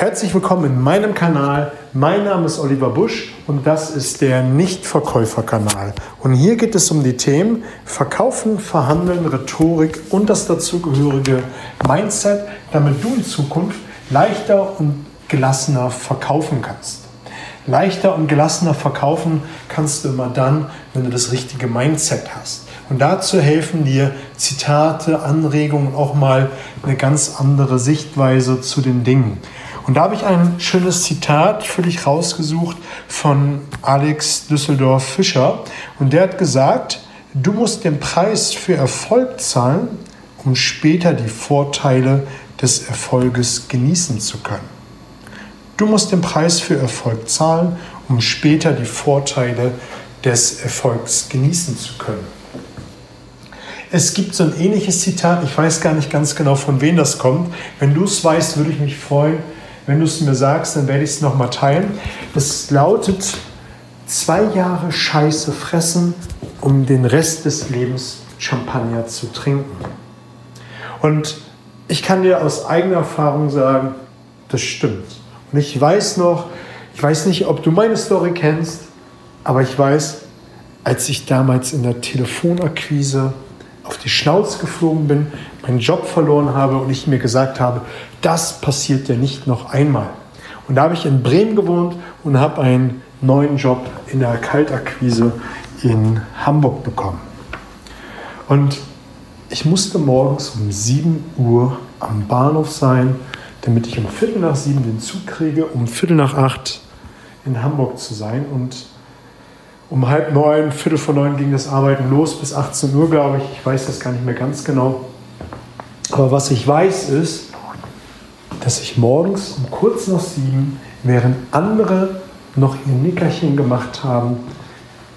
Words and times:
Herzlich 0.00 0.32
willkommen 0.32 0.64
in 0.64 0.80
meinem 0.80 1.12
Kanal. 1.12 1.72
Mein 1.92 2.24
Name 2.24 2.46
ist 2.46 2.58
Oliver 2.58 2.88
Busch 2.88 3.34
und 3.46 3.66
das 3.66 3.90
ist 3.90 4.22
der 4.22 4.42
Nichtverkäufer-Kanal. 4.42 5.92
Und 6.20 6.32
hier 6.32 6.56
geht 6.56 6.74
es 6.74 6.90
um 6.90 7.04
die 7.04 7.18
Themen 7.18 7.64
Verkaufen, 7.84 8.58
Verhandeln, 8.58 9.26
Rhetorik 9.26 10.00
und 10.08 10.30
das 10.30 10.46
dazugehörige 10.46 11.42
Mindset, 11.86 12.48
damit 12.72 13.04
du 13.04 13.14
in 13.14 13.24
Zukunft 13.26 13.78
leichter 14.08 14.80
und 14.80 15.04
gelassener 15.28 15.90
verkaufen 15.90 16.62
kannst. 16.62 17.00
Leichter 17.66 18.14
und 18.14 18.26
gelassener 18.26 18.72
verkaufen 18.72 19.42
kannst 19.68 20.06
du 20.06 20.08
immer 20.08 20.30
dann, 20.30 20.70
wenn 20.94 21.04
du 21.04 21.10
das 21.10 21.30
richtige 21.30 21.66
Mindset 21.66 22.22
hast. 22.40 22.68
Und 22.88 23.00
dazu 23.00 23.38
helfen 23.38 23.84
dir 23.84 24.12
Zitate, 24.38 25.20
Anregungen 25.20 25.88
und 25.88 25.94
auch 25.94 26.14
mal 26.14 26.50
eine 26.82 26.96
ganz 26.96 27.34
andere 27.38 27.78
Sichtweise 27.78 28.62
zu 28.62 28.80
den 28.80 29.04
Dingen. 29.04 29.38
Und 29.90 29.94
da 29.94 30.02
habe 30.02 30.14
ich 30.14 30.24
ein 30.24 30.54
schönes 30.60 31.02
Zitat 31.02 31.64
für 31.64 31.82
dich 31.82 32.06
rausgesucht 32.06 32.76
von 33.08 33.62
Alex 33.82 34.46
Düsseldorf 34.46 35.02
Fischer. 35.02 35.64
Und 35.98 36.12
der 36.12 36.22
hat 36.22 36.38
gesagt, 36.38 37.00
du 37.34 37.50
musst 37.50 37.82
den 37.82 37.98
Preis 37.98 38.52
für 38.52 38.76
Erfolg 38.76 39.40
zahlen, 39.40 39.88
um 40.44 40.54
später 40.54 41.12
die 41.12 41.26
Vorteile 41.26 42.24
des 42.62 42.86
Erfolges 42.86 43.66
genießen 43.66 44.20
zu 44.20 44.38
können. 44.38 44.68
Du 45.76 45.86
musst 45.86 46.12
den 46.12 46.20
Preis 46.20 46.60
für 46.60 46.76
Erfolg 46.76 47.28
zahlen, 47.28 47.74
um 48.08 48.20
später 48.20 48.72
die 48.72 48.84
Vorteile 48.84 49.72
des 50.24 50.60
Erfolgs 50.60 51.28
genießen 51.28 51.76
zu 51.76 51.94
können. 51.98 52.28
Es 53.90 54.14
gibt 54.14 54.36
so 54.36 54.44
ein 54.44 54.54
ähnliches 54.56 55.00
Zitat, 55.00 55.42
ich 55.42 55.58
weiß 55.58 55.80
gar 55.80 55.94
nicht 55.94 56.10
ganz 56.10 56.36
genau, 56.36 56.54
von 56.54 56.80
wem 56.80 56.94
das 56.94 57.18
kommt. 57.18 57.52
Wenn 57.80 57.92
du 57.92 58.04
es 58.04 58.22
weißt, 58.22 58.56
würde 58.56 58.70
ich 58.70 58.78
mich 58.78 58.96
freuen, 58.96 59.38
wenn 59.86 59.98
du 59.98 60.04
es 60.04 60.20
mir 60.20 60.34
sagst, 60.34 60.76
dann 60.76 60.86
werde 60.86 61.04
ich 61.04 61.10
es 61.10 61.20
nochmal 61.20 61.50
teilen. 61.50 61.98
Es 62.34 62.70
lautet, 62.70 63.36
zwei 64.06 64.42
Jahre 64.54 64.92
Scheiße 64.92 65.52
fressen, 65.52 66.14
um 66.60 66.86
den 66.86 67.04
Rest 67.04 67.44
des 67.44 67.70
Lebens 67.70 68.18
Champagner 68.38 69.06
zu 69.06 69.32
trinken. 69.32 69.84
Und 71.02 71.36
ich 71.88 72.02
kann 72.02 72.22
dir 72.22 72.42
aus 72.42 72.66
eigener 72.66 72.96
Erfahrung 72.96 73.50
sagen, 73.50 73.94
das 74.48 74.60
stimmt. 74.60 75.06
Und 75.52 75.58
ich 75.58 75.78
weiß 75.80 76.16
noch, 76.18 76.46
ich 76.94 77.02
weiß 77.02 77.26
nicht, 77.26 77.46
ob 77.46 77.62
du 77.62 77.70
meine 77.70 77.96
Story 77.96 78.32
kennst, 78.32 78.82
aber 79.44 79.62
ich 79.62 79.78
weiß, 79.78 80.18
als 80.84 81.08
ich 81.08 81.26
damals 81.26 81.72
in 81.72 81.82
der 81.82 82.00
Telefonakquise 82.00 83.32
auf 83.84 83.98
die 83.98 84.08
Schnauze 84.08 84.58
geflogen 84.58 85.08
bin, 85.08 85.26
meinen 85.62 85.78
Job 85.78 86.06
verloren 86.06 86.54
habe 86.54 86.78
und 86.78 86.90
ich 86.90 87.06
mir 87.06 87.18
gesagt 87.18 87.60
habe, 87.60 87.82
das 88.22 88.60
passiert 88.60 89.08
ja 89.08 89.16
nicht 89.16 89.46
noch 89.46 89.72
einmal. 89.72 90.10
Und 90.68 90.76
da 90.76 90.82
habe 90.82 90.94
ich 90.94 91.04
in 91.04 91.22
Bremen 91.22 91.56
gewohnt 91.56 91.96
und 92.22 92.38
habe 92.38 92.62
einen 92.62 93.02
neuen 93.20 93.56
Job 93.56 93.86
in 94.06 94.20
der 94.20 94.36
Kaltakquise 94.36 95.32
in 95.82 96.20
Hamburg 96.44 96.84
bekommen. 96.84 97.20
Und 98.48 98.78
ich 99.48 99.64
musste 99.64 99.98
morgens 99.98 100.50
um 100.50 100.70
7 100.70 101.24
Uhr 101.36 101.76
am 101.98 102.26
Bahnhof 102.26 102.70
sein, 102.70 103.16
damit 103.62 103.86
ich 103.86 103.98
um 103.98 104.06
Viertel 104.06 104.40
nach 104.40 104.56
sieben 104.56 104.82
den 104.82 105.00
Zug 105.00 105.26
kriege, 105.26 105.66
um 105.66 105.86
Viertel 105.86 106.16
nach 106.16 106.34
acht 106.34 106.80
in 107.44 107.62
Hamburg 107.62 107.98
zu 107.98 108.14
sein. 108.14 108.46
Und 108.52 108.86
um 109.90 110.08
halb 110.08 110.32
neun, 110.32 110.72
Viertel 110.72 110.98
vor 110.98 111.14
neun 111.14 111.36
ging 111.36 111.52
das 111.52 111.68
Arbeiten 111.68 112.10
los, 112.10 112.38
bis 112.38 112.54
18 112.54 112.94
Uhr, 112.94 113.10
glaube 113.10 113.38
ich. 113.38 113.58
Ich 113.58 113.66
weiß 113.66 113.86
das 113.86 114.00
gar 114.00 114.12
nicht 114.12 114.24
mehr 114.24 114.34
ganz 114.34 114.64
genau. 114.64 115.04
Aber 116.12 116.32
was 116.32 116.50
ich 116.50 116.66
weiß 116.66 117.10
ist, 117.10 117.50
dass 118.60 118.80
ich 118.80 118.98
morgens 118.98 119.52
um 119.52 119.70
kurz 119.70 120.06
nach 120.08 120.20
sieben, 120.20 120.80
während 121.02 121.36
andere 121.52 122.20
noch 122.56 122.76
ihr 122.86 122.92
Nickerchen 122.92 123.56
gemacht 123.56 124.02
haben, 124.04 124.38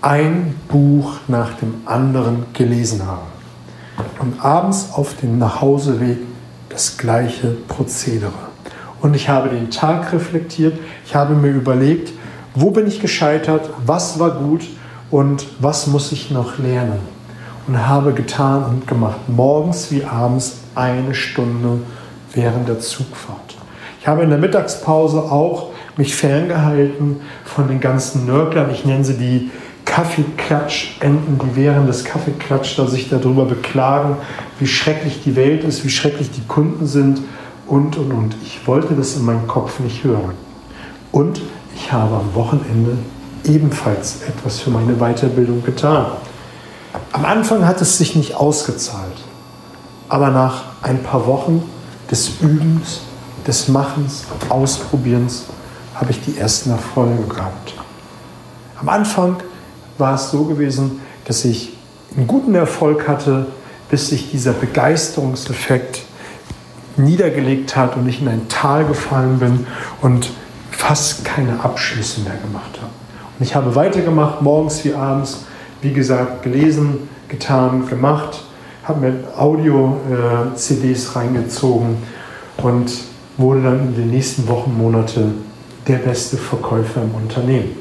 ein 0.02 0.56
Buch 0.68 1.14
nach 1.28 1.54
dem 1.54 1.76
anderen 1.86 2.46
gelesen 2.54 3.06
habe. 3.06 3.22
Und 4.20 4.44
abends 4.44 4.90
auf 4.94 5.16
dem 5.18 5.40
Nachhauseweg 5.40 6.18
das 6.70 6.98
gleiche 6.98 7.56
Prozedere. 7.68 8.32
Und 9.02 9.16
ich 9.16 9.30
habe 9.30 9.50
den 9.50 9.70
Tag 9.70 10.14
reflektiert, 10.14 10.78
ich 11.06 11.16
habe 11.16 11.36
mir 11.36 11.52
überlegt, 11.52 12.14
wo 12.56 12.72
bin 12.72 12.88
ich 12.88 13.02
gescheitert, 13.02 13.70
was 13.86 14.20
war 14.20 14.32
gut 14.32 14.62
und 15.12 15.48
was 15.60 15.88
muss 15.88 16.12
ich 16.12 16.32
noch 16.32 16.58
lernen. 16.60 17.00
Und 17.68 17.88
habe 17.88 18.14
getan 18.14 18.64
und 18.66 18.88
gemacht, 18.88 19.20
morgens 19.28 19.92
wie 19.92 20.04
abends 20.04 20.63
eine 20.76 21.14
Stunde 21.14 21.80
während 22.34 22.68
der 22.68 22.80
Zugfahrt. 22.80 23.56
Ich 24.00 24.08
habe 24.08 24.24
in 24.24 24.30
der 24.30 24.40
Mittagspause 24.40 25.20
auch 25.20 25.70
mich 25.98 26.16
ferngehalten 26.16 27.22
von 27.46 27.68
den 27.68 27.80
ganzen 27.80 28.26
Nörglern. 28.26 28.72
Ich 28.72 28.86
nenne 28.86 29.06
sie 29.06 29.18
die 29.18 29.52
Kaffeeklatsch-Enten, 29.86 31.40
die 31.40 31.56
während 31.56 31.88
des 31.88 32.04
Kaffeeklatsch 32.04 32.78
da 32.78 32.88
sich 32.88 33.10
darüber 33.10 33.46
beklagen, 33.46 34.18
wie 34.60 34.68
schrecklich 34.68 35.22
die 35.24 35.36
Welt 35.36 35.64
ist, 35.64 35.84
wie 35.84 35.90
schrecklich 35.90 36.32
die 36.32 36.46
Kunden 36.48 36.88
sind 36.88 37.22
und, 37.68 37.98
und, 37.98 38.12
und. 38.12 38.36
Ich 38.44 38.66
wollte 38.68 38.94
das 38.96 39.16
in 39.16 39.26
meinem 39.26 39.48
Kopf 39.48 39.80
nicht 39.80 40.04
hören. 40.04 40.34
Und 41.12 41.42
ich 41.76 41.92
habe 41.92 42.16
am 42.16 42.34
Wochenende 42.34 42.98
ebenfalls 43.46 44.22
etwas 44.28 44.60
für 44.60 44.70
meine 44.70 44.96
Weiterbildung 44.96 45.64
getan. 45.64 46.08
Am 47.12 47.26
Anfang 47.26 47.66
hat 47.68 47.82
es 47.82 47.98
sich 47.98 48.16
nicht 48.16 48.36
ausgezahlt, 48.36 49.13
aber 50.14 50.30
nach 50.30 50.66
ein 50.84 51.02
paar 51.02 51.26
Wochen 51.26 51.68
des 52.12 52.40
Übens, 52.40 53.02
des 53.48 53.68
Machens, 53.68 54.26
Ausprobierens 54.48 55.46
habe 55.96 56.12
ich 56.12 56.22
die 56.22 56.38
ersten 56.38 56.70
Erfolge 56.70 57.24
gehabt. 57.24 57.74
Am 58.80 58.90
Anfang 58.90 59.38
war 59.98 60.14
es 60.14 60.30
so 60.30 60.44
gewesen, 60.44 61.02
dass 61.26 61.44
ich 61.46 61.76
einen 62.16 62.28
guten 62.28 62.54
Erfolg 62.54 63.08
hatte, 63.08 63.48
bis 63.90 64.10
sich 64.10 64.30
dieser 64.30 64.54
Begeisterungseffekt 64.54 66.04
niedergelegt 66.96 67.76
hat 67.76 67.98
und 67.98 68.08
ich 68.08 68.22
in 68.22 68.28
ein 68.28 68.48
Tal 68.50 68.86
gefallen 68.86 69.40
bin 69.40 69.66
und 70.04 70.30
fast 70.70 71.26
keine 71.26 71.64
Abschlüsse 71.64 72.22
mehr 72.22 72.38
gemacht 72.38 72.78
habe. 72.78 72.92
Und 73.40 73.44
ich 73.44 73.56
habe 73.56 73.74
weitergemacht, 73.74 74.44
morgens 74.44 74.86
wie 74.86 74.94
abends, 74.94 75.46
wie 75.82 75.92
gesagt, 75.92 76.44
gelesen, 76.44 77.10
getan, 77.30 77.88
gemacht, 77.88 78.44
habe 78.84 79.00
mir 79.00 79.14
Audio-CDs 79.38 81.06
äh, 81.06 81.20
reingezogen 81.20 81.98
und 82.58 82.92
wurde 83.38 83.64
dann 83.64 83.80
in 83.80 83.96
den 83.96 84.12
nächsten 84.12 84.48
Wochen, 84.48 84.78
Monate 84.78 85.32
der 85.88 85.98
beste 85.98 86.38
Verkäufer 86.38 87.02
im 87.02 87.16
Unternehmen. 87.16 87.72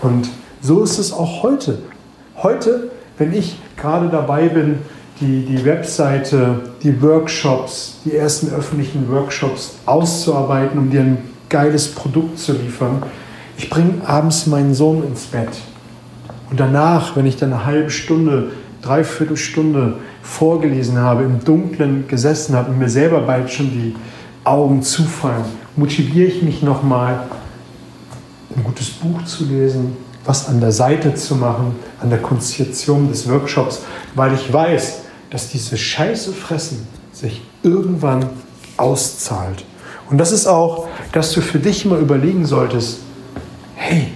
Und 0.00 0.28
so 0.60 0.82
ist 0.82 0.98
es 0.98 1.12
auch 1.12 1.42
heute. 1.42 1.78
Heute, 2.42 2.90
wenn 3.18 3.32
ich 3.32 3.58
gerade 3.76 4.08
dabei 4.08 4.48
bin, 4.48 4.78
die, 5.20 5.44
die 5.44 5.64
Webseite, 5.64 6.60
die 6.82 7.00
Workshops, 7.02 7.98
die 8.04 8.16
ersten 8.16 8.50
öffentlichen 8.50 9.10
Workshops 9.10 9.76
auszuarbeiten, 9.86 10.78
um 10.78 10.90
dir 10.90 11.00
ein 11.00 11.18
geiles 11.48 11.94
Produkt 11.94 12.38
zu 12.38 12.52
liefern. 12.52 13.02
Ich 13.56 13.70
bringe 13.70 14.06
abends 14.06 14.46
meinen 14.46 14.74
Sohn 14.74 15.04
ins 15.04 15.26
Bett. 15.26 15.50
Und 16.50 16.58
danach, 16.58 17.14
wenn 17.16 17.26
ich 17.26 17.36
dann 17.36 17.52
eine 17.52 17.64
halbe 17.64 17.90
Stunde, 17.90 18.50
dreiviertel 18.80 19.36
Stunde 19.36 19.96
vorgelesen 20.22 20.98
habe, 20.98 21.24
im 21.24 21.44
Dunklen 21.44 22.06
gesessen 22.08 22.54
habe 22.54 22.70
und 22.70 22.78
mir 22.78 22.88
selber 22.88 23.20
bald 23.20 23.50
schon 23.50 23.70
die 23.70 23.94
Augen 24.44 24.82
zufallen, 24.82 25.44
motiviere 25.76 26.28
ich 26.28 26.42
mich 26.42 26.62
nochmal, 26.62 27.24
ein 28.56 28.64
gutes 28.64 28.90
Buch 28.90 29.24
zu 29.24 29.44
lesen, 29.46 29.96
was 30.24 30.48
an 30.48 30.60
der 30.60 30.72
Seite 30.72 31.14
zu 31.14 31.36
machen, 31.36 31.74
an 32.00 32.10
der 32.10 32.20
Konzeption 32.20 33.08
des 33.08 33.28
Workshops, 33.28 33.82
weil 34.14 34.34
ich 34.34 34.52
weiß, 34.52 35.00
dass 35.30 35.48
diese 35.48 35.76
Scheiße 35.76 36.32
fressen 36.32 36.86
sich 37.12 37.42
irgendwann 37.62 38.28
auszahlt. 38.76 39.64
Und 40.10 40.18
das 40.18 40.32
ist 40.32 40.46
auch, 40.46 40.88
dass 41.12 41.32
du 41.32 41.40
für 41.40 41.58
dich 41.58 41.84
mal 41.84 41.98
überlegen 41.98 42.44
solltest, 42.44 42.98
hey, 43.74 44.08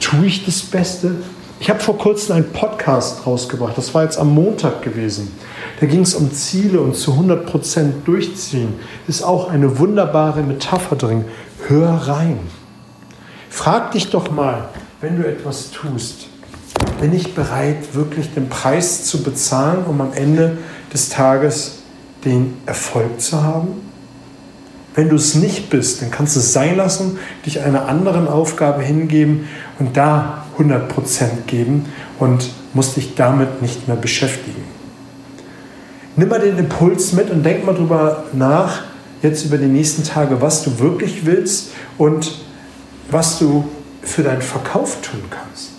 tue 0.00 0.26
ich 0.26 0.44
das 0.44 0.62
Beste? 0.62 1.16
Ich 1.60 1.70
habe 1.70 1.80
vor 1.80 1.96
kurzem 1.96 2.36
einen 2.36 2.52
Podcast 2.52 3.26
rausgebracht, 3.26 3.78
das 3.78 3.94
war 3.94 4.02
jetzt 4.02 4.18
am 4.18 4.34
Montag 4.34 4.82
gewesen. 4.82 5.32
Da 5.80 5.86
ging 5.86 6.00
es 6.00 6.14
um 6.14 6.32
Ziele 6.32 6.80
und 6.80 6.96
zu 6.96 7.12
100% 7.12 8.04
durchziehen. 8.04 8.74
Ist 9.06 9.22
auch 9.22 9.48
eine 9.48 9.78
wunderbare 9.78 10.42
Metapher 10.42 10.96
drin. 10.96 11.24
Hör 11.68 11.90
rein. 12.08 12.38
Frag 13.48 13.92
dich 13.92 14.10
doch 14.10 14.30
mal, 14.30 14.68
wenn 15.00 15.16
du 15.16 15.26
etwas 15.26 15.70
tust, 15.70 16.26
bin 17.00 17.14
ich 17.14 17.34
bereit, 17.34 17.94
wirklich 17.94 18.34
den 18.34 18.48
Preis 18.48 19.04
zu 19.06 19.22
bezahlen, 19.22 19.84
um 19.88 20.00
am 20.00 20.12
Ende 20.12 20.58
des 20.92 21.08
Tages 21.08 21.82
den 22.24 22.56
Erfolg 22.66 23.20
zu 23.20 23.42
haben? 23.42 23.93
Wenn 24.94 25.08
du 25.08 25.16
es 25.16 25.34
nicht 25.34 25.70
bist, 25.70 26.02
dann 26.02 26.10
kannst 26.10 26.36
du 26.36 26.40
es 26.40 26.52
sein 26.52 26.76
lassen, 26.76 27.18
dich 27.44 27.60
einer 27.60 27.88
anderen 27.88 28.28
Aufgabe 28.28 28.82
hingeben 28.82 29.48
und 29.78 29.96
da 29.96 30.44
100% 30.58 31.46
geben 31.46 31.86
und 32.20 32.50
musst 32.74 32.96
dich 32.96 33.14
damit 33.16 33.60
nicht 33.60 33.88
mehr 33.88 33.96
beschäftigen. 33.96 34.62
Nimm 36.16 36.28
mal 36.28 36.40
den 36.40 36.58
Impuls 36.58 37.12
mit 37.12 37.30
und 37.30 37.42
denk 37.42 37.64
mal 37.64 37.74
drüber 37.74 38.24
nach, 38.32 38.82
jetzt 39.20 39.44
über 39.44 39.58
die 39.58 39.66
nächsten 39.66 40.04
Tage, 40.04 40.40
was 40.40 40.62
du 40.62 40.78
wirklich 40.78 41.26
willst 41.26 41.72
und 41.98 42.38
was 43.10 43.40
du 43.40 43.68
für 44.02 44.22
deinen 44.22 44.42
Verkauf 44.42 45.00
tun 45.02 45.22
kannst. 45.28 45.70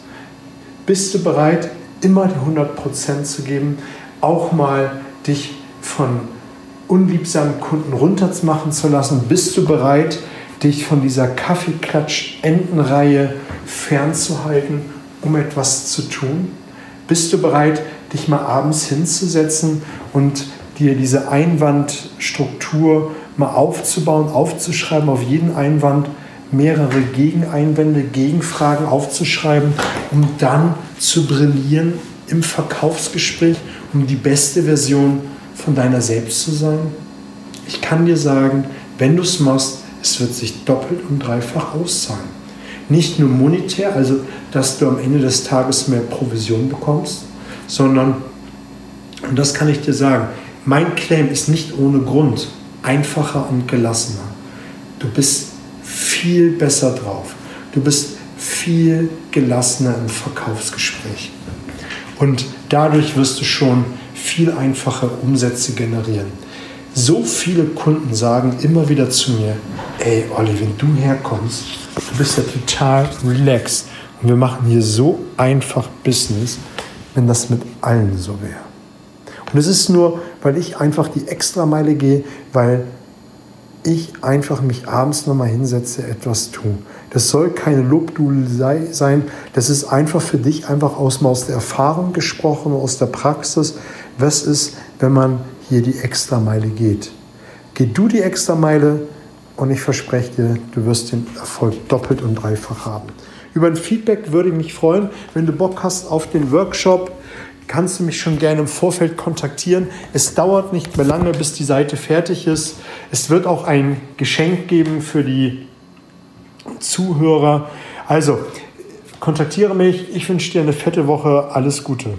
Bist 0.85 1.13
du 1.13 1.23
bereit, 1.23 1.69
immer 2.01 2.27
die 2.27 2.59
100% 2.59 3.23
zu 3.23 3.43
geben, 3.43 3.77
auch 4.19 4.51
mal 4.51 4.91
dich 5.25 5.55
von 5.81 6.19
unliebsamen 6.87 7.59
Kunden 7.59 7.93
runtermachen 7.93 8.71
zu 8.71 8.87
lassen? 8.87 9.23
Bist 9.27 9.57
du 9.57 9.65
bereit, 9.65 10.19
dich 10.63 10.85
von 10.85 11.01
dieser 11.01 11.27
Kaffeeklatsch-Entenreihe 11.27 13.33
fernzuhalten, 13.65 14.81
um 15.21 15.35
etwas 15.35 15.87
zu 15.87 16.03
tun? 16.03 16.51
Bist 17.07 17.33
du 17.33 17.39
bereit, 17.39 17.81
dich 18.13 18.27
mal 18.27 18.39
abends 18.39 18.85
hinzusetzen 18.85 19.81
und 20.13 20.45
dir 20.79 20.95
diese 20.95 21.29
Einwandstruktur 21.29 23.11
mal 23.37 23.49
aufzubauen, 23.49 24.29
aufzuschreiben, 24.29 25.09
auf 25.09 25.21
jeden 25.21 25.55
Einwand 25.55 26.07
mehrere 26.51 27.01
Gegeneinwände, 27.01 28.01
Gegenfragen 28.01 28.85
aufzuschreiben, 28.85 29.73
um 30.11 30.27
dann 30.37 30.75
zu 30.99 31.27
brillieren 31.27 31.93
im 32.27 32.43
Verkaufsgespräch, 32.43 33.57
um 33.93 34.07
die 34.07 34.15
beste 34.15 34.63
Version 34.63 35.21
von 35.55 35.73
deiner 35.75 36.01
selbst 36.01 36.41
zu 36.41 36.51
sein? 36.51 36.79
Ich 37.67 37.81
kann 37.81 38.05
dir 38.05 38.17
sagen, 38.17 38.65
wenn 38.97 39.15
du 39.15 39.23
es 39.23 39.39
machst, 39.39 39.79
es 40.01 40.19
wird 40.19 40.33
sich 40.33 40.65
doppelt 40.65 41.01
und 41.09 41.19
dreifach 41.19 41.73
auszahlen. 41.73 42.35
Nicht 42.89 43.17
nur 43.19 43.29
monetär, 43.29 43.95
also 43.95 44.19
dass 44.51 44.77
du 44.77 44.87
am 44.87 44.99
Ende 44.99 45.19
des 45.19 45.43
Tages 45.43 45.87
mehr 45.87 46.01
Provision 46.01 46.69
bekommst, 46.69 47.23
sondern, 47.67 48.17
und 49.27 49.39
das 49.39 49.55
kann 49.55 49.67
ich 49.69 49.81
dir 49.81 49.93
sagen, 49.93 50.27
mein 50.65 50.95
Claim 50.95 51.29
ist 51.29 51.49
nicht 51.49 51.77
ohne 51.77 51.99
Grund 51.99 52.47
einfacher 52.83 53.49
und 53.49 53.67
gelassener. 53.67 54.23
Du 54.99 55.07
bist 55.07 55.47
viel 55.83 56.51
besser 56.51 56.91
drauf. 56.91 57.35
Du 57.73 57.81
bist 57.81 58.17
viel 58.37 59.09
gelassener 59.31 59.95
im 59.97 60.09
Verkaufsgespräch. 60.09 61.31
Und 62.19 62.45
dadurch 62.69 63.17
wirst 63.17 63.39
du 63.39 63.43
schon 63.43 63.85
viel 64.25 64.51
einfacher 64.51 65.09
Umsätze 65.21 65.73
generieren. 65.73 66.31
So 66.95 67.23
viele 67.23 67.65
Kunden 67.65 68.15
sagen 68.15 68.57
immer 68.61 68.89
wieder 68.89 69.09
zu 69.09 69.33
mir, 69.33 69.55
ey 69.99 70.25
Olli, 70.35 70.59
wenn 70.59 70.75
du 70.77 70.87
herkommst, 70.99 71.63
du 71.95 72.17
bist 72.17 72.37
ja 72.37 72.43
total 72.43 73.07
relaxed 73.23 73.85
und 74.21 74.29
wir 74.29 74.35
machen 74.35 74.65
hier 74.67 74.81
so 74.81 75.19
einfach 75.37 75.87
Business, 76.03 76.57
wenn 77.13 77.27
das 77.27 77.49
mit 77.49 77.61
allen 77.81 78.17
so 78.17 78.41
wäre. 78.41 78.65
Und 79.53 79.59
es 79.59 79.67
ist 79.67 79.89
nur, 79.89 80.21
weil 80.41 80.57
ich 80.57 80.77
einfach 80.77 81.07
die 81.07 81.27
Extrameile 81.27 81.93
gehe, 81.93 82.23
weil 82.51 82.85
ich 83.83 84.13
einfach 84.23 84.61
mich 84.61 84.87
abends 84.87 85.27
nochmal 85.27 85.49
hinsetze, 85.49 86.07
etwas 86.07 86.49
tue. 86.49 86.77
Das 87.11 87.29
soll 87.29 87.51
keine 87.51 87.81
Lobdudel 87.81 88.47
sein, 88.47 89.23
das 89.53 89.69
ist 89.69 89.85
einfach 89.85 90.21
für 90.21 90.37
dich 90.37 90.67
einfach 90.67 90.97
aus, 90.97 91.23
aus 91.23 91.45
der 91.45 91.55
Erfahrung 91.55 92.11
gesprochen, 92.11 92.73
aus 92.73 92.97
der 92.97 93.05
Praxis. 93.05 93.75
Was 94.17 94.43
ist, 94.43 94.77
wenn 94.99 95.11
man 95.11 95.39
hier 95.69 95.81
die 95.81 95.97
Extrameile 95.97 96.67
geht? 96.67 97.11
Geh 97.73 97.85
du 97.85 98.07
die 98.07 98.21
Extrameile 98.21 99.07
und 99.57 99.71
ich 99.71 99.81
verspreche 99.81 100.31
dir, 100.31 100.57
du 100.73 100.85
wirst 100.85 101.11
den 101.11 101.27
Erfolg 101.37 101.89
doppelt 101.89 102.21
und 102.21 102.35
dreifach 102.35 102.85
haben. 102.85 103.09
Über 103.53 103.67
ein 103.67 103.75
Feedback 103.75 104.31
würde 104.31 104.49
ich 104.49 104.55
mich 104.55 104.73
freuen, 104.73 105.09
wenn 105.33 105.45
du 105.45 105.51
Bock 105.51 105.83
hast 105.83 106.11
auf 106.11 106.29
den 106.29 106.51
Workshop 106.51 107.11
kannst 107.67 107.99
du 107.99 108.03
mich 108.03 108.19
schon 108.19 108.37
gerne 108.39 108.61
im 108.61 108.67
Vorfeld 108.67 109.17
kontaktieren. 109.17 109.87
Es 110.13 110.35
dauert 110.35 110.73
nicht 110.73 110.97
mehr 110.97 111.05
lange, 111.05 111.31
bis 111.31 111.53
die 111.53 111.63
Seite 111.63 111.97
fertig 111.97 112.47
ist. 112.47 112.75
Es 113.11 113.29
wird 113.29 113.45
auch 113.47 113.63
ein 113.63 113.99
Geschenk 114.17 114.67
geben 114.67 115.01
für 115.01 115.23
die 115.23 115.67
Zuhörer. 116.79 117.69
Also, 118.07 118.39
kontaktiere 119.19 119.73
mich. 119.73 120.15
Ich 120.15 120.29
wünsche 120.29 120.51
dir 120.51 120.61
eine 120.61 120.73
fette 120.73 121.07
Woche. 121.07 121.49
Alles 121.51 121.83
Gute. 121.83 122.11